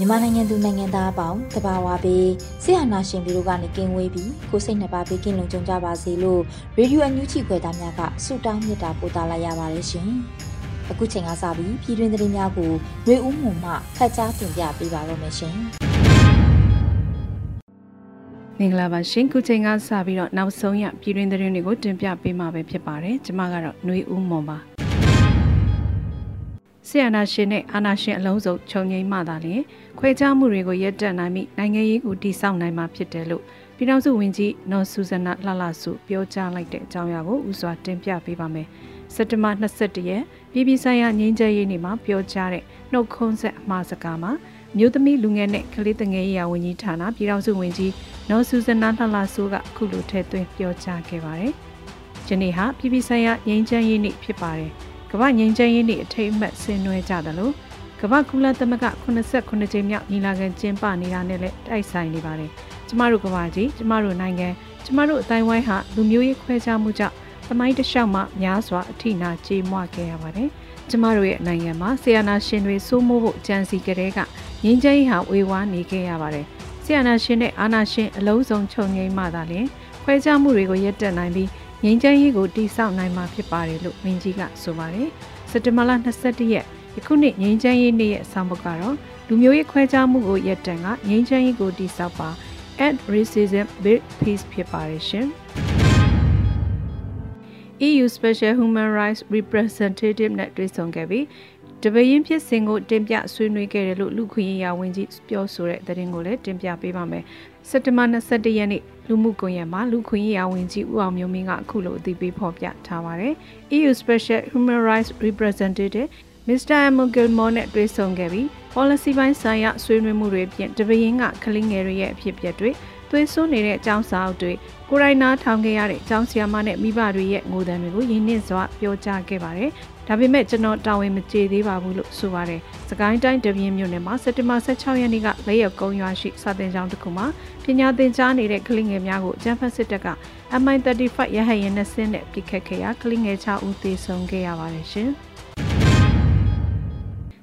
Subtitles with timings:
[0.00, 2.28] မြန်မာနိုင်ငံသူနိုင်ငံသားအပေါင်းတဘာဝပေး
[2.64, 6.40] ဆရာနာရှင်ပြီးတို့ကနေကင်းဝေးပြီးကိုစိတ်နှစ်ပါးပေးကင်းလုံးကြုံကြပါစေလို့
[6.78, 10.08] ရေဒီယိုအန်ယူချီခွဲသားများကဆုတောင်းမေတ္တာပို့သလာရပါတယ်ရှင်။
[10.90, 12.72] အခုချိန်ကစပြီးပြည်တွင်းသတင်းများကို
[13.06, 15.54] ရွေဦးမှုမှဖတ်ကြားတင်ပြပေးပါရမရှင်။
[18.58, 24.58] မင်္ဂလာပါရှင်ခုချိန်ကစပြီးတော့နောက်ဆုံးရပြည်တွင်းသတင်းတွေကိုတင်ပြပေးမှာပဲဖြစ်ပါတယ်။ကျွန်မကတော့ຫນွေဦးမွန်ပါ။
[26.88, 29.62] ဆီယနာရှင်နဲ့အာနာရှင်အလုံးစုံခြုံငိမ့်မှသာလျှင်
[29.98, 33.42] ခွဲခြားမှုတွေကိုရပ်တန့်နိုင်ပြီးနိုင်ငံရေးကိုတည်ဆောက်နိုင်မှာဖြစ်တယ်လို့
[33.76, 38.66] ပြည်ထောင်စုဝန်ကြီးနော်ဆူဇနာလှလှစုပြောကြားလိုက်တဲ့အကြောင်းအရာကိုဥစွာတင်ပြပေးပါမယ်။
[39.14, 40.22] စက်တဘာ22ရက်
[40.52, 44.32] ပြည်ပြည်ဆိုင်ရာငြိမ်းချမ်းရေးနေ့မှာပြောကြားတဲ့နှုတ်ခွန်းဆက်အမှားစကားမှာ
[44.76, 47.92] မြို့သမီးလူငယ်နဲ့ကလေးတငယ်ရေးရာဝန်ကြီးဌာနပြည်ထောင်စုဝန်ကြီး
[48.30, 51.52] နော်ဆူဇနာလှလှစုကအခုလိုထည့်သွင်းပြောကြားခဲ့ပါတယ်။
[52.26, 54.72] ဒီနေ့ဟာပြည်ပြည်ဆိုင်ရာငြိမ်းချမ်းရေးနေ့ဖြစ်ပါတယ်။
[55.12, 57.52] ကမ္ဘာငြိမ်းချမ်းရေးနေ့အထိမ်းအမှတ်ဆင်နွှဲကြတယ်လို့
[58.00, 62.50] ကမ္ဘာကုလသမဂ္ဂ89ကြိမ်မြောက်ညီလာခံကျင်းပနေတာနဲ့လည်းတိုက်ဆိုင်နေပါတယ်။
[62.88, 64.48] ကျမတို့ကမ္ဘာကြီးကျမတို့နိုင်ငံ
[64.84, 67.14] ကျမတို့အတိုင်းဝိုင်းဟာလူမျိုးရေးခွဲခြားမှုကြောင့်
[67.48, 70.48] သမိုင်းတစ်လျှောက်မှများစွာအထိနာကြေမွခဲ့ရပါတယ်။
[70.90, 74.18] ကျမတို့ရဲ့နိုင်ငံမှာဆီယနာရှင်တွေစိုးမိုးဖို့ကြံစီကြတဲ့က
[74.64, 76.46] ငြိမ်းချမ်းရေးဟာဝေဝါးနေခဲ့ရပါတယ်။
[76.84, 79.66] ဆီယနာရှင်နဲ့အာနာရှင်အလုံးစုံခြုံငိမ့်မှသာလျှင်
[80.02, 81.48] ခွဲခြားမှုတွေကိုရပ်တန့်နိုင်ပြီး
[81.84, 85.08] ငြိမ်းချမ်းရေးကိုတည်ဆောက်နိုင်မှာဖြစ်ပါတယ်လို့မင်းကြီးကဆိုပါတယ်။
[85.50, 85.90] စက်တဘာလ
[86.22, 86.66] 22ရက်
[86.96, 88.96] ယခုနှစ်ငြိမ်းချမ်းရေးနေ့ရဲ့အဆောင်ပုဒ်ကတော့
[89.28, 92.28] လူမျိုးရေးခွဲခြားမှုကိုရပ်တန့်ကငြိမ်းချမ်းရေးကိုတည်ဆောက်ပါ
[92.86, 95.26] at racism with peace ဖြစ်ပါတယ်ရှင်။
[97.88, 101.24] EU Special Human Rights Representative နဲ့တွေ့ဆုံခဲ့ပြီး
[101.84, 107.24] တပရင်ဖြစ်စဉ်ကိုတင်ပြဆွေးနွေးခဲ့တယ်လို့လူခွင့်ရေးရာဝန်ကြီးပြောဆိုတဲ့သတင်းကိုလည်းတင်ပြပေးပါမယ်။
[107.68, 113.34] စက်တဘာ21ရက်နေ့လူမှုကွန်ရက်မှာလူခွင့်ရေးရာဝန်ကြီးဦးအောင်မျိုးမင်းကအခုလိုအသိပေးဖော်ပြထားပါတယ်။
[113.76, 116.08] EU Special Human Rights Representative
[116.48, 116.76] Mr.
[116.86, 122.70] Emma Gilmore နဲ့တွေ့ဆုံခဲ့ပြီး policy ပိုင်းဆိုင်ရာဆွေးနွေးမှုတွေဖြင့်တပရင်ကကလင်းငယ်တွေရဲ့အဖြစ်အပျက်တွေ
[123.10, 124.52] သွေးစွန်းနေတဲ့အကြောင်းစာအုပ်တွေ
[124.88, 129.70] ကိုရိုင်းနာထောင်ခဲ့ရတဲ့အကြောင်းဆီယာမနဲ့မိဘတွေရဲ့ငိုတံတွေကိုရင်းနှီးစွာပြောကြားခဲ့ပါတယ်။
[130.08, 132.60] ဒါပေမဲ့ကျွန်တော်တာဝန်မကျေသေးပါဘူးလို့ဆိုပါတယ်။
[132.90, 137.26] စကိုင်းတိုင်းတပြင်းမြို့နယ်မှာစက်တင်ဘာ16ရက်နေ့ကလက်ရောက်ကုန်းရွာရှိစာတင်ကျောင်းတစ်ခုမှာ
[137.64, 140.08] ပညာသင်ကြားနေတဲ့ကလေးငယ်များကိုကျန်းဖတ်စစ်တပ်က
[140.62, 145.10] MI35 ရဟတ်ယာဉ်နဲ့ဆင်းတဲ့ပြစ်ခတ်ခဲ့ရာကလေးငယ်6ဦးသေဆုံးခဲ့ရပါတယ်ရှင်။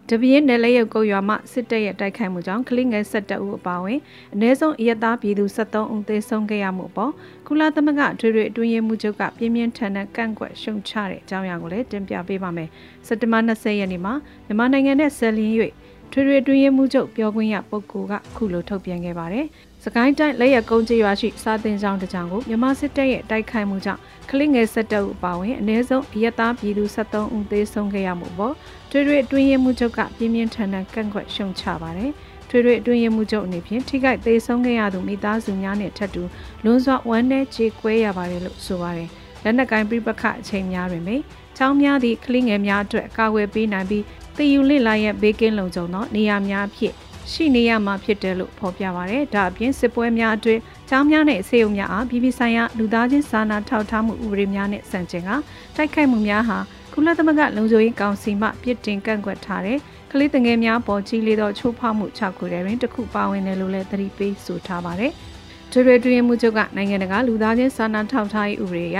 [0.09, 3.99] တပင်းနယ်လက်ရုပ်ကုတ်ရွာမှစစ်တပ်ရဲ့တိုက်ခိုက်မှုကြောင့်ကလေးငယ်17ဦးအပါအဝင်
[4.35, 7.11] အ ਨੇ ဆုံးအရသားပြည်သူ73ဦးသေဆုံးခဲ့ရမှုပေါ့
[7.47, 12.69] ကုလသမဂ္ဂထွေထွေအတွင်းရေးမှူးချုပ်ကပြင်းပြင်းထန်ထန်ကန့်ကွက်ရှုံချတဲ့အကြောင်းအရာကိုလည်းတင်ပြပေးပါမယ်
[13.07, 14.13] စက်တဘာ20ရက်နေ့မှာ
[14.45, 15.53] မြန်မာနိုင်ငံနဲ့ဆက်လင်း၍
[16.11, 19.45] ထွေထွေအတွင်းရေးမှူးချုပ်ပြောခွင့်ရပုဂ္ဂိုလ်ကခုလိုထုတ်ပြန်ခဲ့ပါတယ်
[19.87, 28.53] စကိုင်းတိုင်းလက်ရကုန်းကျေးရွာရှိစာတင်ဆောင်တကြောင်ကိုမြန်မာစစ်တပ်ရဲ့တိုက်ခိုက်မှုကြောင့်ကလစ်ငယ်၁၁ဦးအပါအဝင်အ ਨੇ ဆုံးအရသားပြည်သူ73ဦးသေဆုံးခဲ့ရမှုပေါ့
[28.89, 32.11] ထွေထွေအတွင်းရေးမှူးချုပ်ကပြင်းပြင်းထန်ထန်ကန့်ကွက်ရှုံချပါတယ်
[32.49, 36.23] ထွေထွေအတွင်းရေးမှူးချုပ်အနေဖြင့်ထိခိုက်သေဆုံးခဲ့ရသူမိသားစုများနဲ့ထပ်တူ
[36.63, 39.09] လွန်စွာဝမ်းနည်းကြေကွဲရပါတယ်လို့ဆိုပါတယ်
[39.43, 41.15] လက်နက်ကိုင်းပြပခအချိန်များတွင်ပဲ
[41.57, 44.03] ချောင်းများသည့်ကလစ်ငယ်များအတွက်ကာဝယ်ပေးနိုင်ပြီး
[44.37, 46.93] တည်ယူလစ်လာရဲ့ဘေးကင်းလုံခြုံသောနေရာများဖြစ်
[47.31, 55.29] ရှိနေရမှာဖြစ်တယ်လို့ဖော်ပြပါရယ်။ဒါအပြင်စစ်ပွဲများအတွင်းចောင်းများနဲ့ဆေးရုံများအားပြည်ပဆိုင်ရာလူသားချင်းစာနာထောက်ထားမှုဥပဒေများနဲ့ဆန့်ကျင်က
[55.75, 56.57] တိုက်ခိုက်မှုများဟာ
[56.93, 59.77] ကုလသမဂ္ဂလုံခြုံရေးကောင်စီမှပြစ်တင်ကန့်ကွက်ထားတဲ့
[60.11, 65.11] ကလေးတငယ်များပေါ်ကြီးလေးသောချိုးဖောက်မှု6ခုထဲတွင်တစ်ခုပါဝင်တယ်လို့လည်းသတိပေးဆိုထားပါတယ်။
[65.71, 68.99] ထွေထွေတွင်မှုချုပ်ကနိုင်ငံတကာလူသားချင်းစာနာထောက်ထားရေးဥပဒေအရ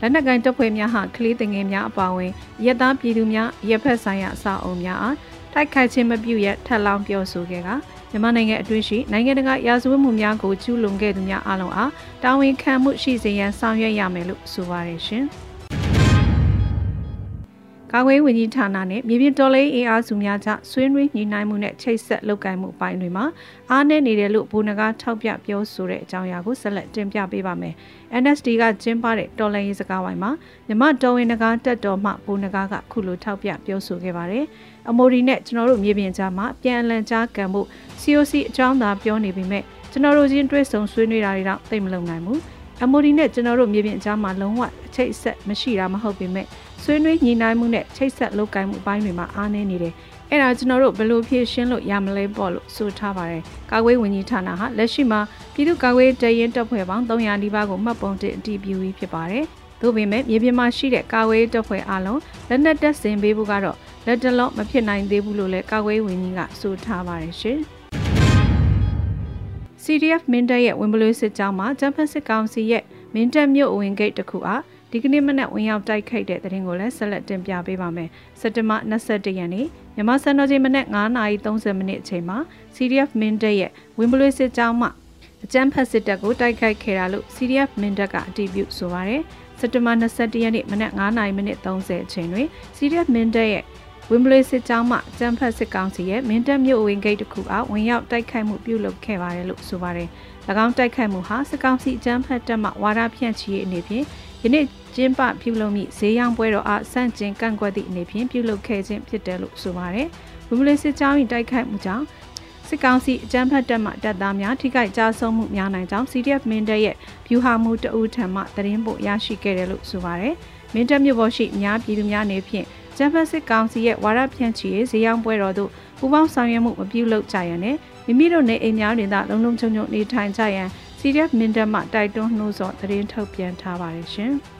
[0.00, 2.32] လက်နက်ကိုင်တပ်ဖွဲ့များဟာကလေးတငယ်များအပါအဝင်
[2.64, 5.16] ရက်သားပြည်သူများရက်ဖက်ဆိုင်ရာအဆောက်အုံများအား
[5.58, 7.68] တိုက်ခိုက်ခြင်းမပြုရထက်လောင်းပြောဆိုခဲ့က
[8.10, 11.90] မြန်မာနိုင်ငံအတွင်းရှိနိုင်ငံတကာရာဇဝတ်မှုများကိုကျူးလွန်ခဲ့သူများအလုံးအား
[12.22, 15.26] တာဝန်ခံမှုရှိစေရန်ဆောင်ရွက်ရမယ်လို့ဆိုပါတယ်ရှင်။
[17.96, 23.24] ကကာကွယ်ဝင်ကြီးဌာနနဲ့မြေပြင်တော်လှန်ရေးအားစုများကြားဆွေးနွေးညှိနှိုင်းမှုနဲ့ချိတ်ဆက်လုပ်ကိုင်မှုပိုင်းတွေမှာ
[23.70, 27.74] အားနည်းနေတယ်လို့ဘိုးနဂါထောက်ပြပြောဆိုတဲ့အကြောင်းအရာကိုဆက်လက်တင်ပြပေးပါမယ်။
[28.22, 30.30] NSD ကကျင်းပတဲ့တော်လှန်ရေးစကားဝိုင်းမှာ
[30.68, 34.44] မြမတော်ဝင်နဂါတက်တော်မှဘိုးနဂါကခုလိုထောက်ပြပြောဆိုခဲ့ပါတယ်။
[34.90, 37.60] အမိုဒီနဲ့ကျွန်တော်တို့မြေပြင်ကြားမှာပြန်အလန်ကြားကံမှု
[38.00, 42.38] COC အကြောင်းသာပြောနေပေမဲ့ကျွန်တော်တို့ချင်းတွဲဆုံဆွေးနွေးတာတွေတော့သိမလုံနိုင်ဘူး။
[42.90, 46.46] MOD နဲ့ကျွန်တော်တို့မြေပြင်အကြားမှာလုံးဝအချိတ်အဆက်မရှိတာမဟုတ်ပေမဲ့
[46.88, 49.94] ဆွေးနွေးညှိနှိုင်းမှုနဲ့ချိတ်ဆက်လုပ်ကိုင်မှုအပိုင်းတွေမှာအားနည်းနေတယ်။
[50.30, 55.20] အဲ့ဒါကျွန်တော်တို့ဘယ်လိုဖြေရှင်းလို့ရမလဲပေါ့လို့ဆိုထားပါတယ်။ကာကွယ်ဝင်ကြီးဌာနဟာလက်ရှိမှာ
[55.54, 59.44] ပြည်သူ့ကာကွယ်တရင်တပ်ဖွဲ့ပေါင်း300နီးပါးကိုမှတ်ပုံတင်အတည်ပြုပြီးဖြစ်ပါတယ်။
[59.80, 67.58] သို့ပေမဲ့မြေပြင်မှာရှိတဲ့ကာကွယ်တပ်ဖွဲ့အလုံးလက်နက်တပ်ဆင်ပေးဖို့ကတော့လက်တလုံးမဖြစ်နိုင်သေးဘူးလို့လည်းကာကွယ်ဝင်ကြီးကဆိုထားပါတယ်ရှင်။
[69.84, 72.84] CDF မင်းတပ်ရဲ့ဝင်ပလွေးစစ်ကြောင်းမှာဂျမ်ဖတ်စစ်ကောင်စီရဲ့
[73.14, 74.62] မင်းတပ်မြို့ဝင်ဂိတ်တစ်ခုအား
[74.96, 78.08] ဒီကနေ့မနက်ဝင်ရောက်တိုက်ခိုက်တဲ့တဲ့ရင်ကိုလည်းဆက်လက်တင်ပြပေးပါမယ်။
[78.40, 82.38] စက်တဘာ21ရက်နေ့မြန်မာစံတော်ချိန်မနက်9:30မိနစ်အချိန်မှာ
[82.74, 84.88] CDF မင်းတပ်ရဲ့ဝင်ပလွေးစစ်ကြောင်းမှ
[85.44, 89.22] အကြမ်းဖက်စစ်တပ်ကိုတိုက်ခိုက်ခဲ့တာလို့ CDF မင်းတပ်ကအတည်ပြုဆိုပါရယ်။
[89.60, 92.46] စက်တဘာ21ရက်နေ့မနက်9:30မိနစ်30အချိန်တွင်
[92.76, 93.64] CDF မင်းတပ်ရဲ့
[94.10, 100.08] ဝင်းဘလေးစစ်ကြောင်းမှကျန်းဖတ်စစ်ကောင်စီရဲ့မင်းတပ်မြို့ဝင်ဂိတ်တစ်ခုအားဝင်ရောက်တိုက်ခိုက်မှုပြုလုပ်ခဲ့ပါတယ်လို့ဆိုပါတယ်။၎
[100.64, 104.04] င်းတိုက်ခိုက်မှုဟာစစ်ကောင်စီကျန်းဖတ်တပ်မှဝါဒဖြန့်ချီရေးအနေဖြင့်
[104.44, 104.64] ယနေ့
[104.96, 110.08] ကျင်းပပြုလုပ်မိဈေးရောင်းပွဲတော်အားစန့်ကျင်ကန့်ကွက်သည့်အနေဖြင့်ပြုလုပ်ခဲ့ခြင်းဖြစ်တယ်လို့ဆိုပါတယ်။
[110.48, 112.04] ဝင်းဘလေးစစ်ကြောင်း၏တိုက်ခိုက်မှုကြောင့်
[112.68, 116.96] စစ်ကောင်စီအကြမ်းဖက်တပ်မှတပ်သားများထိခိုက်ကြဆုံးမှုများနိုင်ကြောင်း CDF မင်းတပ်ရဲ့
[117.28, 120.34] ဗျူဟာမှုတအူးထံမှသတင်းပို့ရရှိခဲ့တယ်လို့ဆိုပါတယ်။
[120.74, 122.66] မင်းတပ်မြို့ပေါ်ရှိများပြည်သူများအနေဖြင့်
[122.96, 127.76] ဂျမ်ဖတ်စစ်ကောင်စီရဲ့ဝါရဖြန့်ချီရေးဈေးရောင်းပွဲတော်သို့ပူးပေါင်းဆောင်ရွက်မှုမပြုလုပ်ကြရန်နဲ့
[128.06, 130.68] မိမိတို့နေအိမ်များတွင်သာလုံလုံချုံချုံနေထိုင်ကြရန်
[131.00, 134.34] CDF မင်းတပ်မှတိုက်တွန်းနှိုးဆော်သတင်းထုတ်ပြန်ထားပါတယ်ရှင်။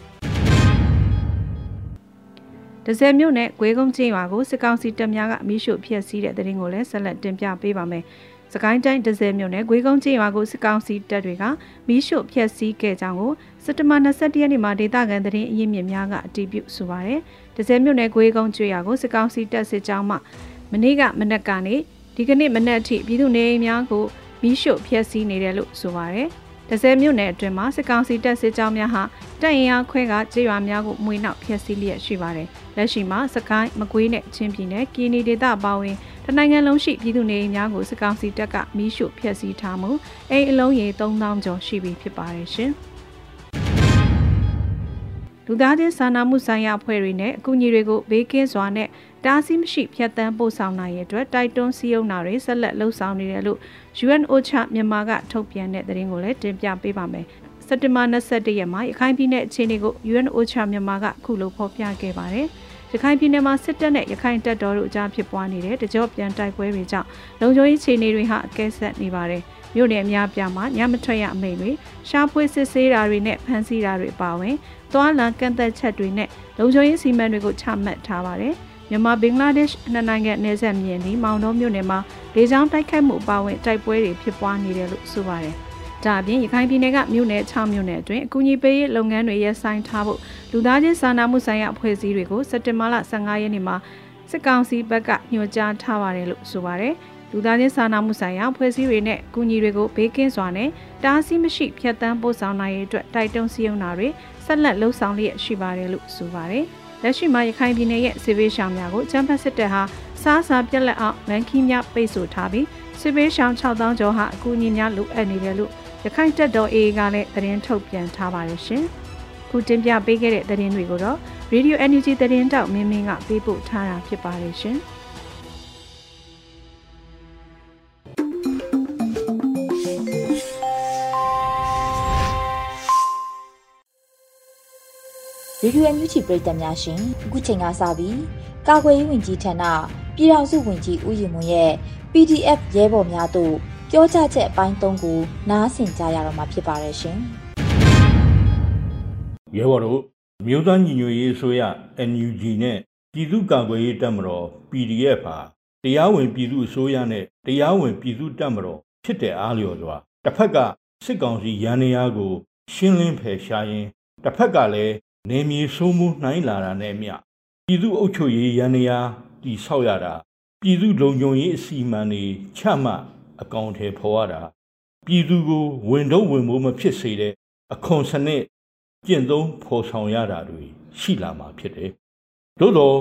[2.86, 8.04] ဒဇယ်မြို့နယ်ဂွေးကုန်းချင်းရွာကိုစစ်ကောင်စီတပ်များကမိရှုဖျက်ဆီးတဲ့သတင်းကိုလည်းဆက်လက်တင်ပြပေးပါမယ်။
[8.52, 11.44] စကိုင်းတိုင်းဒဇယ်မြို့နယ်ဂွေးကုန်းချင်းရွာကိုစစ်ကောင်စီတပ်တွေက
[11.88, 13.32] မိရှုဖျက်ဆီးခဲ့ကြောင်းကို
[13.64, 17.20] စက်တဘာ21ရက်နေ့မှာဒေသခံသတင်းအရင်းမြစ်များကအတည်ပြုဆိုပါရယ်။
[17.56, 20.16] ဒဇယ်မြို့နယ်ဂွေးကုန်းကျွော်ကိုစစ်ကောင်စီတပ်စစ်ကြောင်းမှ
[20.72, 21.76] မနေ့ကမနက်ကနေ
[22.16, 24.04] ဒီကနေ့မနက်အထိပြည်သူနေအိမ်များကို
[24.42, 26.30] မိရှုဖျက်ဆီးနေတယ်လို့ဆိုပါရယ်။
[26.70, 29.02] ဒဇယ်မြို့နယ်အတွင်းမှာစစ်ကောင်စီတပ်စစ်ကြောင်းများဟာ
[29.40, 39.90] တပ်ရင်အားခွဲကကြေးရွာများကိုမွေနှောက်ဖျက်ဆီးလျက်ရှိပါတယ်။လက်ရှိမှာစကိုင်းမကွေးနဲ့ချင်းပြည်နယ်ကီနီဒေသအပါအဝင်တနိုင်ငံလုံးရှိပြည်သူနေအိမ်များကိုစစ်ကောင်စီတပ်ကမီးရှို့ဖျက်ဆီးထားမှု
[40.30, 42.72] အိမ်အလုံးရေ3000ကျော်ရှိပြီဖြစ်ပါတယ်ရှင်။
[45.48, 48.88] လူသားချင်းစာနာမှုဆိုင်ရာအဖွဲ့တွေနဲ့အကူအညီတွေကိုဘေးကင်းစွာနဲ့
[49.26, 53.58] တားဆီးမရှိဖျက်ဆီးပို့ဆောင်နိုင်ရတဲ့အတွက်တိုက်တွန်းစည်းရုံးတာတွေဆက်လက်လှုပ်ဆောင်နေတယ်လို့
[54.04, 57.26] UNOCHA မြန်မာကထုတ်ပြန်တဲ့သတင်းကိုလည်းတင်ပြပေးပါမယ်။
[57.66, 62.46] စက်တင်ဘာ21ရက်မှာရခိုင်ပြည်နယ်အခြေအနေကို UNOCHA မြန်မာကခုလိုဖော်ပြခဲ့ပါတယ်။
[62.92, 67.08] ရခိုင်ပြည်နယ်မှာစစ်တပ်နဲ့ရခိုင်တပ်တော်တို့အကြားဖြစ်ပွားနေတဲ့တကြော့ပြန်တိုက်ပွဲတွေကြောင့်
[67.40, 69.42] လုံခြုံရေးအခြေအနေတွေဟာအကဲဆက်နေပါတယ်။
[69.74, 71.70] မြို့နယ်အများပြားမှာညမထွက်ရအမိန့်တွေ
[72.08, 74.54] ရှားဖွေစစ်ဆေးတာတွေနဲ့ဖမ်းဆီးတာတွေပါဝင်
[74.92, 76.28] သွားလံကန့်သက်ချက်တွေနဲ့
[76.58, 78.56] လုံခြုံရေးစီမံတွေကိုချမှတ်ထားပါတယ်။
[78.90, 81.98] မြန်မာဘင်္ဂလားဒေ့ရှ်နှစ်နိုင်ငံနယ်စပ်မြင်ဒီမောင်တော်မြို့နယ်မှာ
[82.34, 85.54] လေကြောင်းတိုက်ခိုက်မှုအပါအဝင်တိုက်ပွဲတွေဖြစ်ပွားနေတယ်လို့ဆိုပါတယ်။
[86.04, 90.18] ဒါအပြင်ရခိုင်ပြည်နယ်ကမြို့နယ်6မြို့နယ်အတွင်းအကူအညီပေးရေးလုပ်ငန်းတွေရပ်ဆိုင်းထားဖို့
[90.52, 93.76] လူသားချင်းစာနာမှုဆိုင်ရာအဖွဲ့အစည်းတွေကိုစက်တင်ဘာလ15ရက်နေ့မှာ
[94.30, 96.94] စစ်ကောင်စီဘက်ကညွှန်ကြားထားပါတယ်လို့ဆိုပါတယ်။
[97.32, 100.68] လူသားချင်းစာနာမှုဆိုင်ရာအဖွဲ့အစည်းတွေနဲ့အကူအညီတွေကိုဘေးကင်းစွာနဲ့
[101.04, 104.08] တားဆီးမရှိဖျက်ဆီးပို့ဆောင်နိုင်ရေးအတွက်တိုက်တွန်းစည်းရုံးတာတွေ
[104.44, 106.66] ဆက်လက်လှုပ်ဆောင်လျက်ရှိပါတယ်လို့ဆိုပါတယ်။
[107.02, 109.82] လက်ရှိမှာရခိုင်ပြည်နယ်ရဲ့စစ်ဘေးရှောင်များကိုချမ်းဖတ်စစ်တပ်ဟာ
[110.22, 112.66] စားစာပြက်လက်အောင်လန်ခီများပိတ်ဆို့ထားပြီး
[113.00, 115.70] စစ်ဘေးရှောင်6000ကျော်ဟာအကူအညီများလိုအပ်နေတယ်လို့
[116.04, 118.82] ရခိုင်တပ်တော် AA ကလည်းသတင်းထုတ်ပြန်ထားပါတယ်ရှင်။
[119.50, 121.18] ခုတင်ပြပေးခဲ့တဲ့သတင်းတွေကိုတော့
[121.52, 124.76] Radio Energy သတင်းတောက်မင်းမင်းကပေးပို့ထားတာဖြစ်ပါတယ်ရှင်။
[135.66, 138.18] ရေဒီယိုအန်ယူချီပရိသတ်များရှင်အခုချိန်ကစပြီး
[138.68, 139.64] ကာကွယ်ရေးဝန်ကြီးဌာန
[140.16, 141.72] ပြည်ထောင်စုဝန်ကြီးဦးရင်မွန်ရဲ့
[142.12, 143.54] PDF ရဲဘော်များတို့
[143.90, 145.18] ပြောကြားချက်အပိုင်း၃ကို
[145.50, 147.18] နားဆင်ကြရတော့မှာဖြစ်ပါတယ်ရှင်
[149.56, 150.00] ရဲဘော်တို့
[150.46, 151.62] မြို့သားညီညွတ်ရေးအစိုးရ
[152.10, 152.78] NUG နဲ့
[153.12, 155.38] ပြည်သူ့ကာကွယ်ရေးတပ်မတော် PDF ဟာ
[155.82, 160.56] တရားဝင်ပြည်သူ့အစိုးရနဲ့တရားဝင်ပြည်သူ့တပ်မတော်ဖြစ်တဲ့အားလျော်စွာတစ်ဖက်က
[161.04, 162.32] စစ်ကောင်စီရန်နေရာကို
[162.72, 163.88] ရှင်းလင်းဖယ်ရှားရင်း
[164.24, 164.94] တစ်ဖက်ကလည်း
[165.28, 167.14] နေမြေဆိုးမှုနှိုင်းလာတာနဲ့မျှ
[167.66, 168.98] ပြည်သူ့အုပ်ချုပ်ရေးရန်ရာ
[169.42, 170.14] တည်ဆောက်ရတာ
[170.62, 172.24] ပြည်သူလုံခြုံရေးအစီအမံတွေ
[172.56, 173.02] ချမှတ်
[173.42, 174.40] အကောင့်ထဲဖော်ရတာ
[175.06, 177.32] ပြည်သူကိုဝင်တော့ဝင်မိုးမဖြစ်စေတဲ့
[177.74, 178.42] အခွန်စနစ်
[179.06, 180.62] ကျင့်သုံးဖော်ဆောင်ရတာတွေ
[181.00, 181.90] ရှိလာမှာဖြစ်တယ်။
[182.60, 182.96] သို့တော့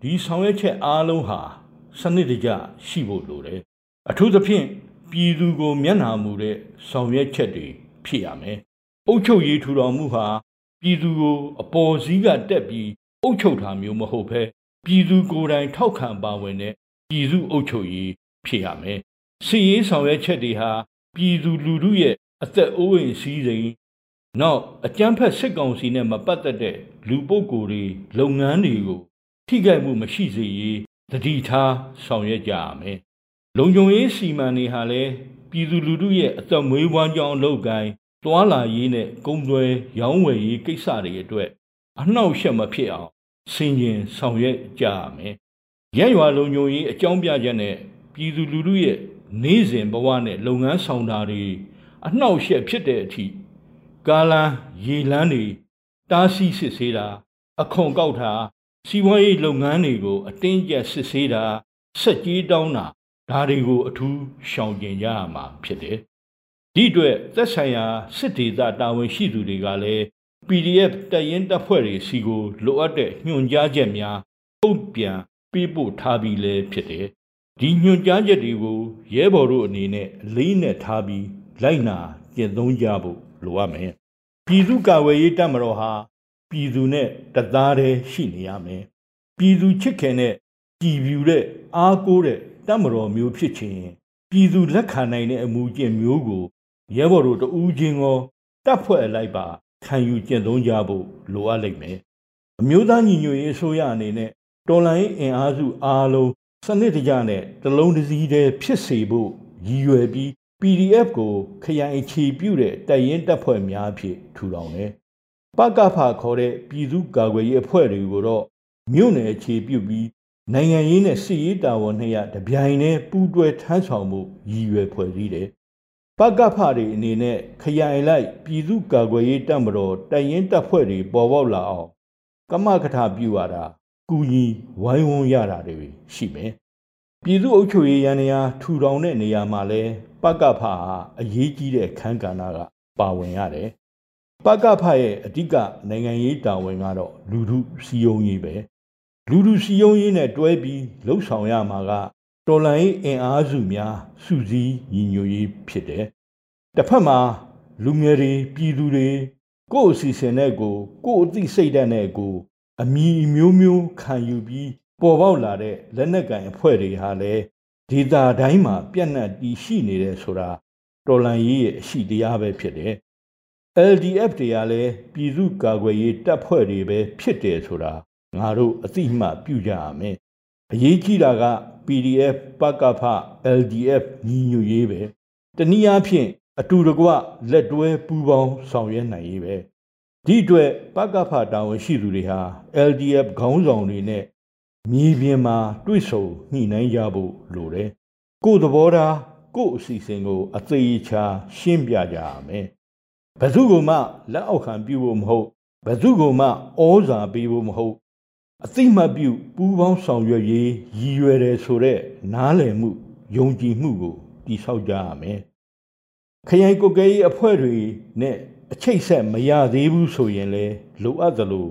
[0.00, 1.40] ဒီဆောင်ရွက်ချက်အားလုံးဟာ
[2.00, 2.48] စနစ်တကျ
[2.86, 3.60] ရှိဖို့လိုတယ်
[4.10, 4.66] အထူးသဖြင့်
[5.10, 6.56] ပြည်သူကိုမျက်နှာမူတဲ့
[6.88, 7.66] ဆောင်ရွက်ချက်တွေ
[8.04, 8.58] ဖြစ်ရမယ်
[9.06, 10.26] အုပ်ချုပ်ရေးထူထောင်မှုဟာ
[10.82, 12.90] ပြည်သူကိုအပေါ်စီးကတက်ပြီး
[13.22, 14.42] အုပ်ချုပ်တာမျိုးမဟုတ်ဘဲ
[14.86, 16.74] ပြည်သူကိုယ်တိုင်ထောက်ခံပါဝင်တဲ့
[17.10, 18.10] ပြည်သူအုပ်ချုပ်ရေး
[18.46, 19.00] ဖြစ်ရမယ်
[19.46, 20.70] စီရေးဆောင်ရွက်ချက်တွေဟာ
[21.16, 23.68] ပြည်သူလူထုရဲ့အသက်အိုးအိမ်စည်းစိမ်
[24.40, 26.76] နောက်အကြမ်းဖက်စစ်ကောင်စီနဲ့မပတ်သက်တဲ့
[27.08, 27.84] လူပုဂ္ဂိုလ်တွေ
[28.18, 29.00] လုပ်ငန်းတွေကို
[29.48, 30.78] ထိခိုက်မှုမရှိစေရေး
[31.12, 31.72] တတိထား
[32.04, 32.98] ဆောင်ရွက်ကြရမယ်။
[33.58, 35.10] လုံခြုံရေးစီမံတွေဟာလည်း
[35.50, 37.90] ပြည်သူလူထုရဲ့အသက်မွေးဝမ်းကြောင်းလုပ်ကိုင်း
[38.24, 39.70] တွာလာရေးနဲ့ကုန်သွယ်
[40.00, 41.48] ရောင်းဝယ်ရေးကိစ္စတွေအတွက်
[42.00, 43.10] အနှောက်အယှက်မဖြစ်အောင်
[43.52, 45.34] ဆင်ခြင်ဆောင်ရွက်ကြရမယ်။
[45.98, 47.74] ရက်ရွာလုံခြုံရေးအကြောင်းပြချက်နဲ့
[48.14, 48.98] ပြည်သူလူထုရဲ့
[49.42, 51.44] နေ့စဉ်ဘဝနဲ့လုပ်ငန်းဆောင်တာတွေ
[52.06, 53.24] အနှောက်အယှက်ဖြစ်တဲ့အထိ
[54.08, 54.50] ကာလန်
[54.86, 55.44] ရေလန်းတွေ
[56.10, 57.06] တားဆီးစစ်ဆေးတာ
[57.62, 58.32] အခွန်ကောက်တာ
[58.88, 61.44] စီးပွားရေးလုပ်ငန်းတွေကိုအတင်းကျပ်စစ်ဆေးတာ
[62.00, 62.86] ဆက်ကြီးတောင်းတာ
[63.30, 64.18] ဒါတွေကိုအထူး
[64.50, 65.98] ရှောင်ကျဉ်ကြရမှာဖြစ်တယ်။
[66.74, 67.84] ဒီအတွက်သက်ဆိုင်ရာ
[68.16, 70.04] စစ်ဒေသတာဝန်ရှိသူတွေကလည်း
[70.48, 74.18] PDF တပ်ရင်းတပ်ဖွဲ့တွေစီကိုလိုအပ်တဲ့ညွှန်ကြားချက်များ
[74.62, 75.18] ပုံပြန်
[75.52, 77.06] ပေးပို့ထားပြီးလည်းဖြစ်တယ်။
[77.60, 78.78] ဒီညွှန်ကြားချက်တွေကို
[79.14, 81.26] ရဲဘော်တို့အနေနဲ့အလေးနဲ့ထားပြီး
[81.62, 81.98] လိုက်နာ
[82.36, 83.90] ကျင့်သုံးကြဖို့လိုအပ်မယ်။
[84.46, 85.90] ပြည်သူ့ကာကွယ်ရေးတပ်မတော်ဟာ
[86.50, 88.82] ပြည်သူနဲ့တသားတည်းရှိနေရမယ်
[89.38, 90.34] ပြည်သူချစ်ခင်တဲ့
[90.82, 91.44] ကြည်ပြူတဲ့
[91.76, 93.78] အားကိုးတဲ့တတ်မတော်မျိုးဖြစ်ခြင်း
[94.30, 96.44] ပြည်သူလက်ခံနိုင်တဲ့အမှုကျင့်မျိုးကို
[96.96, 98.18] ရဲဘော်တို့တဦးချင်းရော
[98.64, 99.46] တပ်ဖွဲ့လိုက်ပါ
[99.84, 101.96] ခံယူကျင့်သုံးကြဖို့လိုအပ်လိမ့်မယ်
[102.60, 104.30] အမျိုးသားညီညွတ်ရေးအစိုးရအနေနဲ့
[104.68, 106.30] တော်လှန်ရေးအင်အားစုအားလုံး
[106.66, 109.30] စနစ်တကျနဲ့တလုံးတစည်းတည်းဖြစ်စေဖို့
[109.66, 110.30] ရည်ရွယ်ပြီး
[110.60, 114.90] PDF ကိုခရိုင်အခြေပြုတဲ့တပ်ရင်းတပ်ဖွဲ့များဖြင့်ထူထောင်တယ်
[115.58, 118.44] ပကဖခေါ်တဲ့ပြည်သူ့ကာကွယ်ရေးအဖွဲ့တွေကိုတော့
[118.94, 120.06] မြို့နယ်အခြေပြုပြီး
[120.54, 125.48] နိုင်ငံရေးနဲ့စစ်ရေးတာဝန်နှစ်ရတပြိုင်တည်းပူးတွဲထမ်းဆောင်မှုရည်ရွယ်ဖွဲ့စည်းတယ်။
[126.18, 131.88] ပကဖတွေအနေနဲ့ခရိုင်လိုက်ပြည်သူ့ကာကွယ်ရေးတပ်မတော်တိုင်ရင်တပ်ဖွဲ့တွေပေါ်ပေါက်လာအောင်
[132.50, 133.64] ကမကထပြုရတာ
[134.10, 134.44] ကူညီ
[134.82, 136.50] ဝိုင်းဝန်းရတာတွေရှိမယ်။
[137.24, 139.82] ပြည်သူ့အုပ်ချုပ်ရေးရန်ရာထူထောင်တဲ့နေရာမှာလဲ
[140.22, 140.72] ပကဖဟာ
[141.20, 142.58] အရေးကြီးတဲ့ခန်းကဏ္ဍက
[142.98, 143.68] ပါဝင်ရတယ်
[144.44, 145.54] ပကဖရဲ့အဓိက
[145.88, 148.54] နိုင်ငံရေးတာဝန်ကတော့လူထုစီယုံရေးပဲ
[149.30, 151.92] လူထုစီယုံရေးနဲ့တွဲပြီးလှုပ်ဆောင်ရမှာက
[152.48, 156.04] တော်လှန်ရေးအင်အားစုများစုစည်းညီညွတ်ရေးဖြစ်တယ်
[156.76, 157.18] တစ်ဖက်မှာ
[157.84, 159.08] လူငယ်တွေပြည်သူတွေ
[159.72, 160.76] ကိုယ့်အစီအစဉ်နဲ့ကို
[161.06, 162.34] ကိုယ့်အသိစိတ်ဓာတ်နဲ့ကို
[162.82, 167.42] အမီမျိုးမျိုးခံယူပြီးပေါ်ပေါက်လာတဲ့လက်နက်ကင်အဖွဲ့တွေဟာလည်း
[167.90, 170.48] ဒေတာတိုင်းမှာပြန့်နှံ့တည်ရှိနေတယ်ဆိုတာ
[171.06, 172.92] တော်လန်ရေးရဲ့အရှိတရားပဲဖြစ်တယ်
[173.92, 177.92] LDF တွေကလည်းပြည်သူ့ကာကွယ်ရေးတပ်ဖွဲ့တွေပဲဖြစ်တယ်ဆိုတာ
[178.38, 180.16] ငါတို့အသိမှပြုကြရမယ်။
[180.72, 181.44] အရေးကြီးတာက
[181.88, 183.02] PDF ပကဖ
[183.58, 185.00] LDF ညီညွတ်ရေးပဲ။
[185.58, 186.28] တနည်းအားဖြင့်
[186.60, 187.06] အတူတကွ
[187.50, 189.54] လက်တွဲပူးပေါင်းဆောင်ရွက်နိုင်ရေးပဲ။
[190.26, 192.40] ဒီအတွက်ပကဖတာဝန်ရှိသူတွေဟာ
[192.88, 194.24] LDF ခေါင်းဆောင်တွေနဲ့
[194.92, 197.88] မြေပြင်မှာတွေ့ဆုံညှိနှိုင်းကြဖို့လိုတယ်။
[198.44, 199.16] ကိုယ်သဘောထား
[199.56, 201.24] ကိုယ့်အစီအစဉ်ကိုအသေးချာ
[201.56, 202.66] ရှင်းပြကြရမယ်။
[203.40, 203.96] ဘယ်သူကမှ
[204.32, 205.46] လက်အောက်ခံပြုဖို့မဟုတ်
[205.86, 206.50] ဘယ်သူကမှဩ
[207.08, 207.94] ဇာပေးဖို့မဟုတ်
[208.66, 211.98] အသိမှတ်ပြုပူးပေါင်းဆောင်ရွက်ရေးရည်ရွယ်တယ်ဆိုတဲ့
[212.34, 212.90] နားလည်မှု
[213.36, 215.38] ယုံကြည်မှုကိုတည်ဆောက်ကြရမယ်
[216.48, 217.76] ခရိုင်ကိုကဲရေးအဖွဲ့တွေ
[218.20, 218.36] နဲ့
[218.72, 220.66] အချိတ်ဆက်မရသေးဘူးဆိုရင်လေ
[221.02, 221.68] လိုအပ်သလို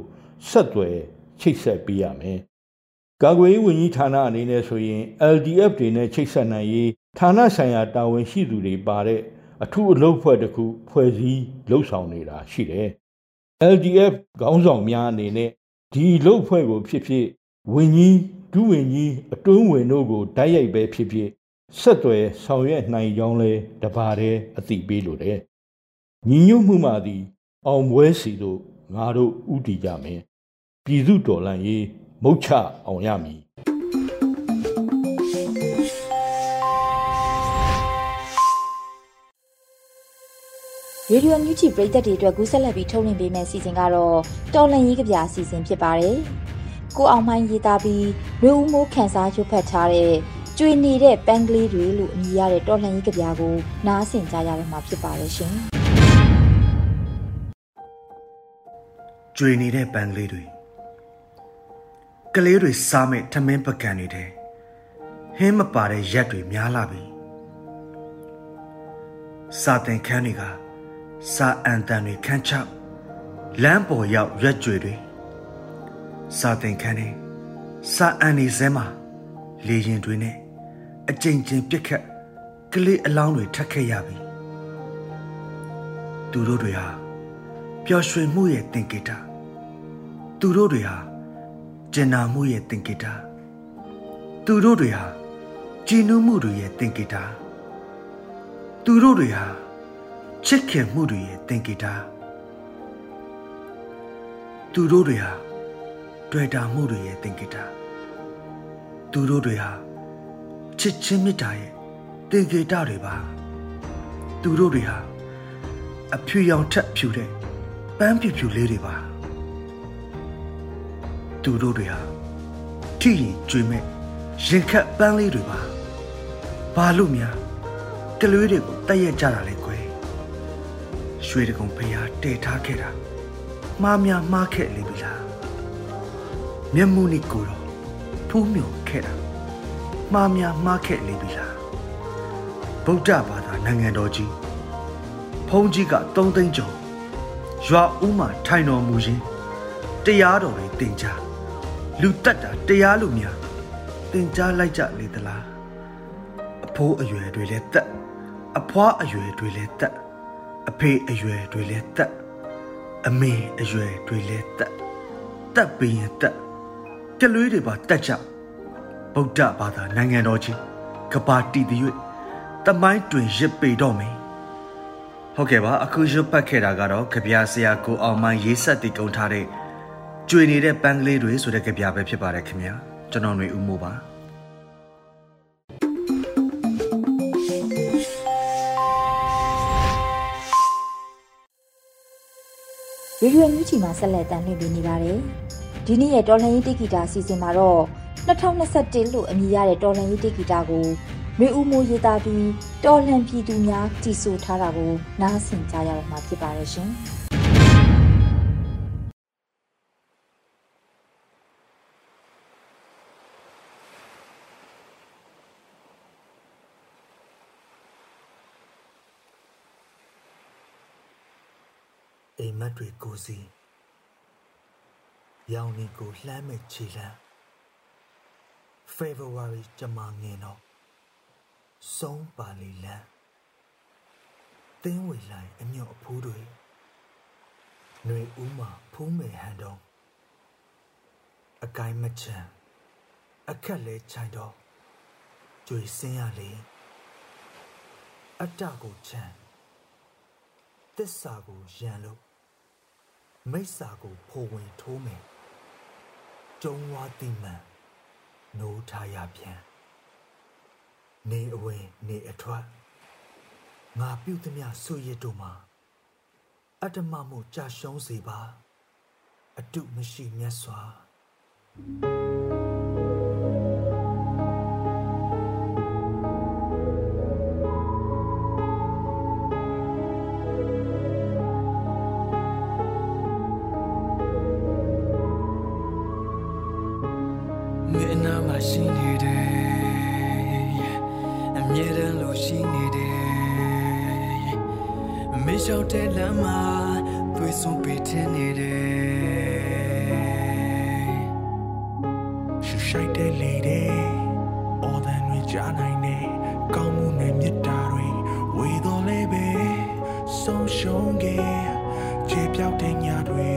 [0.49, 0.97] ဆက်သွယ်
[1.39, 2.39] ချိတ်ဆက်ပေးရမယ်
[3.23, 5.01] ကာကွယ်ရေးဝန်ကြီးဌာနအနေနဲ့ဆိုရင်
[5.33, 9.21] LDF တွေနဲ့ချိတ်ဆက်နိုင်ရေးဌာနဆိုင်ရာတာဝန်ရှိသူတွေပါတဲ့
[9.63, 12.87] အထူးအလုပ်ဖွဲ့တစ်ခုဖွဲ့စည်းလှုပ်ဆောင်နေတာရှိတယ်။
[13.73, 15.51] LDF ခေါင်းဆောင်များအနေနဲ့
[15.93, 17.25] ဒီလုပ်ဖွဲ့ကိုဖြစ်ဖြစ်
[17.73, 18.17] ဝင်ကြီး
[18.53, 21.29] ဒုဝင်ကြီးအတွင်းဝင်တို့ကိုတိုက်ရိုက်ပဲဖြစ်ဖြစ်
[21.79, 23.51] ဆက်သွယ်ဆောင်ရွက်နိုင်ကြောင်းလဲ
[23.83, 25.37] တပါတဲ့အသိပေးလိုတယ်။
[26.29, 27.21] ညီညွတ်မှုမှသည်
[27.67, 28.59] အောင်ပွဲစီတို့
[28.95, 30.19] ငါတို့ဥတီကြမယ်။
[30.85, 31.85] ပြည်သူတော်လှန်ရေး
[32.23, 32.47] မုတ်ချ
[32.85, 33.39] အောင်ရမည်
[41.11, 44.17] ရေဒီယိုမြူချီပရိသတ်တွေအတွက်ကူးဆက်လက်ပြီးထုတ်လွှင့်ပေးမယ့်အစီအစဉ်ကတော့
[44.53, 46.15] တော်လန်ရေးကြပြအစီအစဉ်ဖြစ်ပါတယ်။
[46.97, 48.05] ကိုအောင်မိုင်းရေးသားပြီး
[48.43, 50.13] ရွေဦးမိုးခန်းစားရွတ်ဖတ်ထားတဲ့
[50.57, 53.55] ကျွေနေတဲ့ပန်းကလေးတွေလို့အမည်ရတဲ့တော်လန်ရေးကြပြကို
[53.87, 55.53] နားဆင်ကြရတော့မှာဖြစ်ပါတယ်ရှင်။
[59.37, 60.43] ကျွေနေတဲ့ပန်းကလေးတွေ
[62.35, 64.27] ကလေးတွေစားမဲ့ထမင်းပကံတွေတဲ့
[65.37, 67.01] ဟင်းမပါတဲ့ရက်တွေများလာပြီ။
[69.61, 70.43] စာတင်ခန်းတွေက
[71.33, 72.51] စာအန်တန်တွေခန်းချ
[73.63, 74.93] လမ်းပေါ်ရောက်ရွက်ကြွေတွေ
[76.37, 77.09] စာသင်ခန်းတွေ
[77.95, 78.85] စာအန်နေစဲမှာ
[79.67, 80.35] လေရင်တွေနဲ့
[81.09, 82.03] အကြိမ်ကြိမ်ပြက်ခတ်
[82.73, 84.17] ကလေးအလောင်းတွေထက်ခဲ့ရပြီ
[86.31, 86.87] သူတို့တွေဟာ
[87.85, 89.09] ပျော်ရွှင်မှုရဲ့သင်္ကေတ
[90.39, 90.97] သူတို့တွေဟာ
[91.93, 93.05] ကျင်နာမှုရဲ့သင်္ကေတ
[94.45, 95.05] သူတို့တွေဟာ
[95.87, 97.15] ကြည်နူးမှုတွေရဲ့သင်္ကေတ
[98.85, 99.47] သူတို့တွေဟာ
[100.45, 101.85] ချစ်ခင်မှုတွေရဲ့သင်္ကေတ
[104.73, 105.31] သူတို့တွေဟာ
[106.31, 107.55] တွေ့တာမှုတွေရဲ့သင်္ကေတ
[109.11, 109.71] သူတို့တွေဟာ
[110.79, 111.71] ချစ်ချင်းမေတ္တာရဲ့
[112.31, 113.15] သင်္ကေတတွေပါ
[114.41, 114.97] သူတို့တွေဟာ
[116.15, 117.29] အဖြူရောင်ထက်ဖြူတဲ့
[117.97, 118.95] ပန်းဖြူဖြူလေးတွေပါ
[121.43, 121.99] သူတို့တွေဟာ
[122.99, 123.83] ထိရင်ကျွေးမဲ့
[124.45, 125.59] ရင်ခတ်ပန်းလေးတွေပါ
[126.75, 127.35] ဘာလို့များ
[128.21, 129.56] ကလွေးတွေကိုတက်ရက်ကြတာလဲကွယ်
[131.27, 132.89] ရွှေတကုံဖျားတည်ထားခဲ့တာ
[133.81, 135.21] မှားများမှားခဲ့လေပြီလား
[136.75, 137.63] မျက်မှုနဲ့ကိုတော့
[138.29, 139.13] ဖူးမြော်ခဲ့တာ
[140.13, 141.55] မှားများမှားခဲ့လေပြီလား
[142.85, 144.31] ဗုဒ္ဓဘာသာနိုင်ငံတော်ကြီး
[145.49, 146.75] ဖုံးကြီးက3သိန်းကျော်
[147.67, 149.21] ရွာဦးမှာထိုင်တော်မူခြင်း
[150.05, 151.05] တရားတော်တွေတင်ကြ
[152.01, 153.37] လူတက်တာတရားလူများ
[154.11, 155.43] တင်ကြလိုက်ကြလေသလား
[156.65, 157.87] အဖိုးအရွယ်တွေလည်းတက်
[158.57, 159.95] အဖွားအရွယ်တွေလည်းတက်
[160.69, 162.11] အဖေအရွယ်တွေလည်းတက်
[163.07, 164.71] အမေအရွယ်တွေလည်းတက်
[165.55, 166.35] တက်ပြီးရင်တက်
[167.19, 168.11] ကလွေးတွေပါတက်ကြ
[169.13, 170.57] ဗုဒ္ဓဘာသာနိုင်ငံတော်ကြီး
[171.13, 171.95] ကဘာတီတရွေ့
[172.65, 174.13] တမိုင်းတွင်ရစ်ပေတော့မယ်
[175.35, 179.45] ဟုတ်ကဲ့ပါအခုရွတ်ပတ်ခဲ့တာကတော့ကြပြဆရာကိုအောင်မိုင်းရေးဆက်တည်ကုံထားတဲ့
[180.29, 182.73] ကျွေနေတဲ့ပန်းကလေးတွေဆိုတဲ့ကြပြပဲဖြစ်ပါတယ်ခင်ဗျာ
[183.11, 184.06] ကျွန်တော်ຫນွေဦးမိုးပါ
[193.21, 195.17] ရေဒီယိုမြူချီမှာဆက်လက်တမ်းလွှင့်ပေးနေပါတယ်
[195.85, 197.81] ဒီနေ့ရဲ့တော်လှန်ရေးတိဂီတာအစီအစဉ်မှာတော့
[198.27, 200.85] 2021လို့အမည်ရတဲ့တော်လှန်ရေးတိဂီတာကို
[201.39, 202.47] မေဦးမိုးရေးသားပြီး
[202.85, 204.91] တော်လှန်ပြည်သူများကြည်ဆိုထားတာကို
[205.21, 206.89] နားဆင်ကြရတော့မှာဖြစ်ပါတယ်ရှင်
[222.47, 223.37] အိမ်မက်တွေကိုစီ
[225.53, 227.17] ရောင်နေကိုလှမ်းမဲ့ခြေလမ်း
[228.95, 230.59] February ကြမှာငင်တော့
[231.97, 233.05] ဆုံးပါလီလန်း
[234.81, 236.39] သင်းဝေလိုက်အညော့အဖိုးတွေ
[238.05, 239.79] ຫນွေဦးမှာဖူးမယ်ဟန်တော့
[241.63, 242.47] အကိုင်းမချမ်း
[243.51, 244.53] အခက်လဲချိုင်တော့
[245.67, 246.51] ကြွေစင်းရလေ
[248.41, 249.33] အတ္တကိုချမ်း
[250.95, 252.26] သစ္စာကိုရန်လို့
[253.51, 255.23] မိစ္ဆာကိုဖိုးဝင်ထိုးမယ်
[256.61, 257.61] ကျုံဝါတိမှန်
[258.59, 259.59] နိုးထားရပြန်
[261.29, 262.63] နေအဝင်နေအထွက်
[263.99, 265.51] ငါပြုသမျှဆွရစ်တို့မှာ
[266.81, 268.39] အတ္တမမှုကြာရှုံးစေပါ
[269.59, 270.79] အတုမရှိမြတ်စွာ
[271.77, 272.76] မျ
[295.67, 296.59] မေးလျှောက်တဲ့လမ်းမှာ
[297.35, 298.87] တွေ့ဆုံပေးထင်းနေတယ်
[302.65, 303.91] ရှူရှိုက်တဲ့လေတဲ့
[304.83, 306.27] အော်ဒန်တွေကြားနိုင်တယ်
[306.75, 308.07] ကောင်းမှုနဲ့မေတ္တာတွေ
[308.57, 309.47] ဝေတော်လေးပဲ
[310.41, 311.65] ဆုံးရှုံးခဲ့
[312.29, 313.56] ခြေပြောက်တဲ့ညတွေ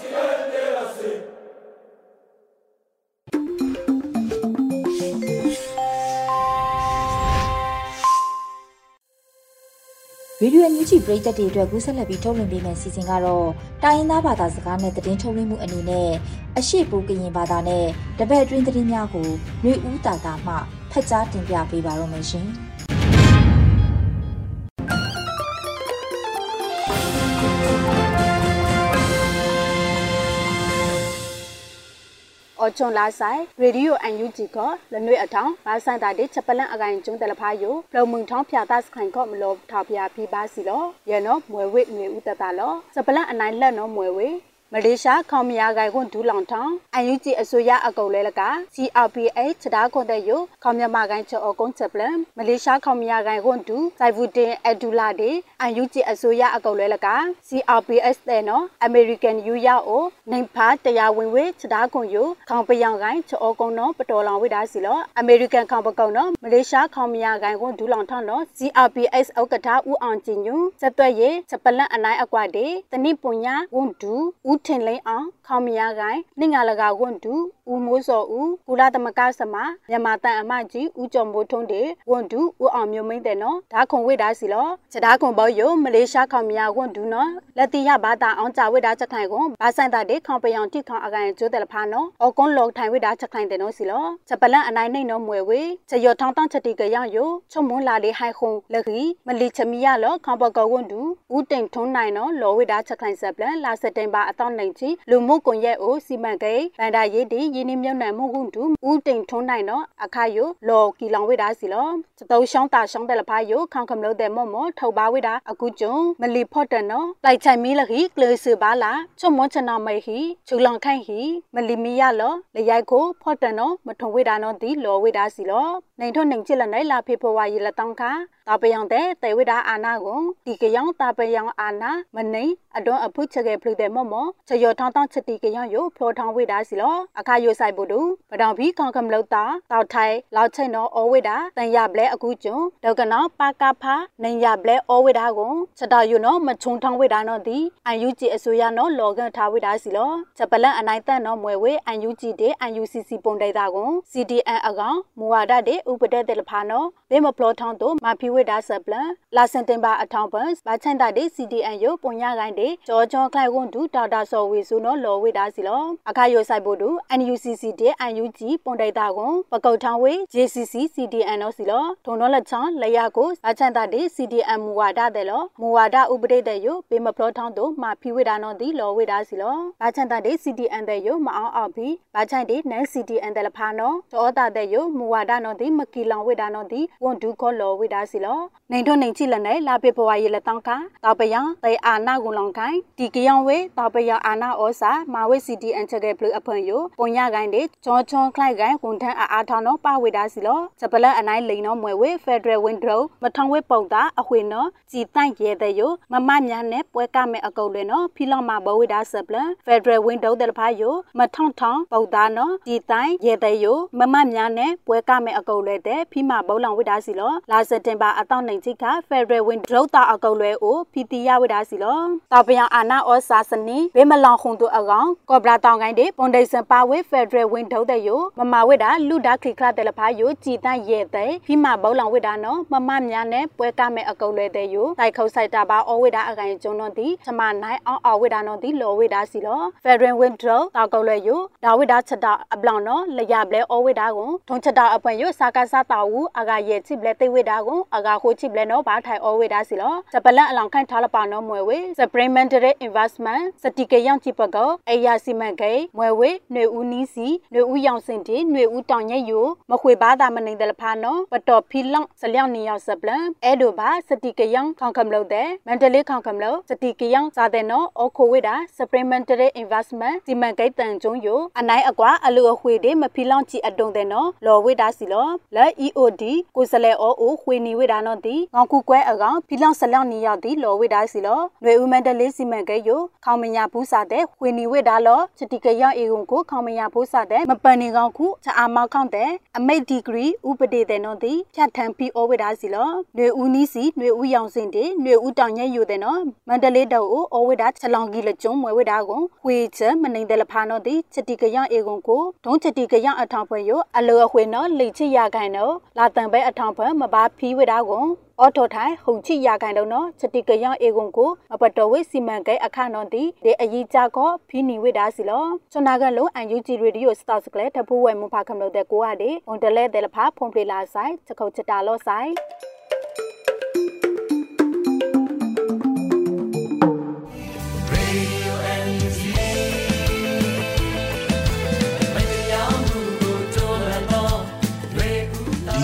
[10.43, 13.47] ဗီဒီယိုအန်ယူဂျီပရိသတ်တွေအတွက်ကူးဆက်လက်ပြီးထုတ်လွှင့်ပေးမယ့်စီစဉ်ကတော့
[13.83, 16.09] တိုင်းရင်းသားဘာသာစကားနဲ့သတင်းထုတ်လွှင့်မှုအနေနဲ့
[16.57, 17.85] အရှိပူကရင်ဘာသာနဲ့
[18.19, 19.27] တပတ်အတွင်းသတင်းများကို
[19.61, 20.53] ຫນွေဦးတာတာမှ
[20.91, 22.47] ဖတ်ကြားတင်ပြပေးပါရမရှင်။
[32.63, 34.57] အော်ချွန်လာဆိုင်ရေဒီယိုအန်ယူဂျီက
[34.93, 44.27] လနွေအထောင်ဘာဆိုင်တာတေချက်ပလန့်အကိုင်ကျုံတယ်လဖာယိုပလုံမုံထောင်းဖျာသားစခိုင်ကော့မလို့ထောက်ပြပြပါစီလောရဲနော်မွေဝိငွေဦးတတလောချက်ပလန့်အနိုင်လက်နော်မွေဝိ
[44.75, 48.41] မလေးရှားခေါမယာကိုင်ခွန်ဒူလောင်ထောင်းအန်ယူဂျီအစိုးရအကုတ်လဲလက
[48.73, 55.31] CRPH ချတာခွန်တဲ့ယိုခေါမြမကိုင်ချောအကုန်းချက်ပလန်မလေးရှားခေါမယာကိုင်ခွန်ဒူစိုက်ဗူတင်အဒူလာဒီ
[55.61, 57.07] အန်ယူဂျီအစိုးရအကုတ်လဲလက
[57.47, 74.15] CRPH တဲ့နော် American ယူရအိုနိုင်ဖာတရားဝင်ဝေချတာခွန်ယိုခေါပယောင်ကိုင်ချောအကုန်းနော်ပတော်လောင်ဝိဒါစီလော American ခေါပကုန်းနော်မလေးရှားခေါမယာကိုင်ခွန်ဒူလောင်ထောင်းနော် CRPH ဥက္ကဋ္ဌဦးအောင်ကျင်ညူစက်သွက်ရဲ့ချက်ပလန်အနိုင်အကွာဒီတနိပွန်ညာဝန်ဒူ
[74.49, 77.33] ဦးထင်လိန်အောင် ခေါမယာကိုင်နှင်ငါလကဝန်ဒူ
[77.71, 79.55] ဦးမိုးစောဦးကုလသမကစမ
[79.89, 101.01] မြန်မာတန်အမကြီးဦးကျော်မိုးထုံးတေဝန်ဒူဦးအောင်မျိုးမင်းတဲ့နော်ဒါခုံဝိဒါစီလောချက်ဒါခုံဘောယိုမလေးရှားခေါမယာဝန်ဒူနော်လက်တီရဘာတာအောင်ကြဝိဒါချက်ခိုင်ကိုဘာဆိုင်တာတေခေါပယောင်တိခေါအကန်ကျိုးတယ်လဖာနော်အောကွန်လောထိုင်ဝိဒါချက်ခိုင်တဲ့နော်စီလောချက်ပလန့်အနိုင်နိုင်နော်မွေဝေချက်ရထောင်းတောင်းချက်တီကရယိုချုံမွန်လာလေးဟိုင်ခုံလက်ခီမလီချမီရလောခေါပကောဝန်ဒူ
[101.35, 111.87] ဦးတိန်ထုံးနိုင်နော်လောဝိဒါချက်ခိုင်ဆက်ပလန်လာစက်တင်ဘာအတော့နိုင်ချီလူမှုကွန်ရက်အိုစီမံကိန်းဗန္ဒာရေးတီရင်းနှီးမြုပ်နှံမှုကုတူဦးတိန်ထွန်းနိုင်နော်အခါယိုလော်ကီလောင်ဝိဒါစီလော
[112.19, 121.19] စတုံရှောင်းတာရှောင်းတယ်လဖာယိုခေါခမလို့တဲ့မော့မော့ထောက်ပါဝိဒါအခုကျုံမလီဖော့တန်နော်လိုက်ချိုင်မီလခီကလေဆူပါလာချုံမွန်ချနာမေဟီချူလောင်ခိုင်ဟီ
[121.55, 125.67] မလီမီရလောလရိုက်ကိုဖော့တန်နော်မထုံဝိဒါနော်ဒီလော်ဝိဒါစီလော
[125.99, 128.11] နိုင်ထွန်းနိုင်ချစ်လနိုင်လာဖေဖော်ဝါရီလတောင်းခါ
[128.47, 132.45] တာပယံတဲ့တေဝိဒါအာနာကိုဒီကယောင်တာပယံအာနာမနေ
[132.77, 167.93] အတွန်းအဖုချက်ကေဖလူတဲ့မော့မော့ချယောထောင်းတောင်းချက်တီကယောင်ယိုဖော်ထောင်းဝိဒါစီလောအခါယိုဆိုင်ဘူးတူပဒေါင်ဘီခေါကမလောက်တာတောက်ထိုင်လောက်ချိတ်နော်အောဝိဒါတန်ရပလဲအခုကျုံဒေါကနောပါကဖာနိုင်ရပလဲအောဝိဒါကိုချက်တော်ယိုနော်မချုံထောင်းဝိဒါနော်ဒီအန်ယူဂျီအစိုးရနော်လော်ကန်ထားဝိဒါစီလောချက်ပလန်အနိုင်တန်နော်မွဲဝေအန်ယူဂျီတဲ့အန်ယူစီစီပုံတိုက်တာကို CDN အကောင်မူဝါဒတဲ့ဥပဒေတဲ့လဖာနော် ဘေမဖလောထောင်းတို့မဖီဝိဒါဆပ်ပလန်လာစင်တင်ပါအထောင်ပန်ဘာချန်တာတဲ့ CDN ယိုပုံရကိုင်းတဲ့ဂျော်ဂျွန်ခလိုက်ဝန်ဒူဒေါက်တာဆော်ဝေစုနော်လော်ဝိဒါစီလောအခါယိုဆိုင်ဖို့တူ NUCC တဲ့
[168.23, 188.39] UG ပွန်တိုင်တာကွန်ပကုတ်ထောင်းဝေ JCC CDN နော်စီလောထုံတော့လက်ချောင်းလရကိုအချန်တာဒီ CDM မူဝါဒတဲ့လောမူဝါဒဥပဒေတဲ့ယိုပေမဖလောထောင်းတို့မာဖီဝေဒါနော်ဒီလောဝေဒါစီလောဘာချန်တာဒီ CDN တဲ့ယိုမအောင်အောင်ပြီးဘာချန်ဒီနန် CDN တဲ့လဖာနော်တောတာတဲ့ယိုမူဝါဒနော်ဒီမကီလောင်ဝေဒါနော်ဒီဝန်ဒူခေါ်လောဝေဒါစီလော
[188.71, 221.99] နိုင်ထွန်းနိုင်ချိလက်နဲ့လာပေဘဝရေလက်တောင်းခါတောက်ပယံတေအာနာကုလောင်ခိုင်ဒီကယောင်ဝေတောက်ပယံအာနာဩစာမာဝေ CDN ချက်တဲ့ဘလူအဖွင့်ယိုပုံရကိုင်းတဲ့ဂျော်ချွန်ခလိုက်ကိုင်းဝန်ထမ်းအားထောင်းတော့ပဝေဒါစီလောဂျပလန်အနိုင်လိန်တော့မွဲဝေ Federal Window မထောင်ဝေပုံတာအခွေနော်ကြည်တန့်ရဲတဲ့ယိုမမများနဲ့ပွဲကမဲ့အကုတ်လွင်နော်ဖီလောင်မှာဘဝေဒါဆပ်လန် Federal Window တဲ့ဖာယိုမထောင်ထောင်ပုံတာနော်ကြည်တန့်ရဲတဲ့ယိုမမများနဲ့ပွဲကမဲ့အကုတ်လွဲတဲ့ဖီမာဘုံလောင်ဝေဒါစီလောလာစက်တင်ဘာအတော့နိုင်ချိက Federal Window တာအကုတ်လွဲအိုဖီတီရဝေဒါစီလော
[222.31, 276.22] တောက်ပယံအာနာဩစာစနီဝေမလောင်ခုံတို့အကောင်ကော့ဘရာတောင်ကိုင်းတဲ့ပွန်ဒိဆန်ပါဝေ Federal Window တဲ့ယိုမမဝေဒါလူဒါခိခရတဲ့လဖာယိုကြည်တန့်ရဲတဲ့ဖီမာဘုံလောင်ဝေဒါနော်မမများနဲ့ပွဲကမဲ့အကုတ်လွဲတဲ့ယိုတိုက်ခုတ်ဆိုင်တာပါဩဝေဒါအကန်ကျုံတော့ဒီချမနိုင်အောင်အော်ဝေဒါနော်ဒီလောဝေဒါစီလော Federal Window တောက်ကုတ်လွဲယိုဒါဝေဒါချက်တာအပလောင်နော်လရပလဲဩဝေဒါကိုထုံချက်တာအပွင့်ယိုစာကစားတာဝူအကရဲချိပလက်သိဝေတာကိုအကာခိုချိပလက်နော်ဘာထိုင်အောဝေတာစီလောစပလန်အလောင်ခိုင်ထားလပါနော်မွယ်ဝေ supplementary investment စတိကေယောင်ချိပကောအေယာစီမန်ကေမွယ်ဝေຫນွေဦးနီးစီຫນွေဦးယောင်စင်တီຫນွေဦးတောင်ရဲ့ယိုမခွေဘာသာမနိုင်တယ်လဖာနော်ပတော်ဖီလောင်စလျောင်းနီယောက်စပလန်အဲဒိုဘာစတိကေယောင်ခေါင်ကမ်လို့တဲ့မန်တလေးခေါင်ကမ်လို့စတိကေယောင်စာတဲ့နော်အခိုဝေတာ supplementary investment စီမန်ကိတ်တန်ကျုံယိုအနိုင်အကွာအလူအခွေတွေမဖီလောင်ချီအတုံတဲ့နော်လော်ဝေတာစီလောလဲ EOD
[276.56, 296.15] ကို စလဲအောအိုခွေနီဝိဒါနောတိငောင်ကူကွဲအကောင်ဖီလောင်ဆလောင်နီယောတိလောဝိဒါစီလောနွေဦးမန္တလေးစီမံကိန်းယိုခေါမညာဘူးစာတဲ့ခွေနီဝိဒါလောချတိကရအေကုန်ကိုခေါမညာဘူးစာတဲ့မပန်နေကောင်ခုချအာမောက်ခေါန့်တဲ့အမိတ်ဒီဂရီဥပဒေတဲ့နောတိဖြတ်ထန်ဖီအောဝိဒါစီလောနွေဦးနီးစီနွေဦးရောင်စင်တေနွေဦးတောင်ရဲ့ယိုတဲ့နော
[296.47, 308.05] မန္တလေးတောက်အိုအောဝိဒါချလောင်ကြီးလက်ကျုံမွဲဝိဒါကိုခွေချမနိုင်တယ်လဖာနောတိချတိကရအေကုန်ကိုဒုံးချတိကရအထောင်ဖွင့်ယိုအလောအခွေနောလိတ်ချရခိုင်နောလာတန်ပဲအထောင်ဖွဲမပါဖီးဝေတာကို
[308.39, 322.31] အော်တိုထိုင်ဟုန်ချိရခိုင်တော့နော်ချက်တီကရအေကုံကိုမပတော်ဝေစီမံကဲအခနော်တီဒီအကြီးကြကောဖီးနီဝေတာစီလောချွန်နာကလုံးအန်ယူဂျီရေဒီယိုစတောက်စကလေတဖူးဝဲမဖာခမလို့တဲ့ကိုရတဲ့ုံတလဲတယ်လဖာဖုန်ပလီလာဆိုင်ချက်ခုတ်ချတာလော့ဆိုင်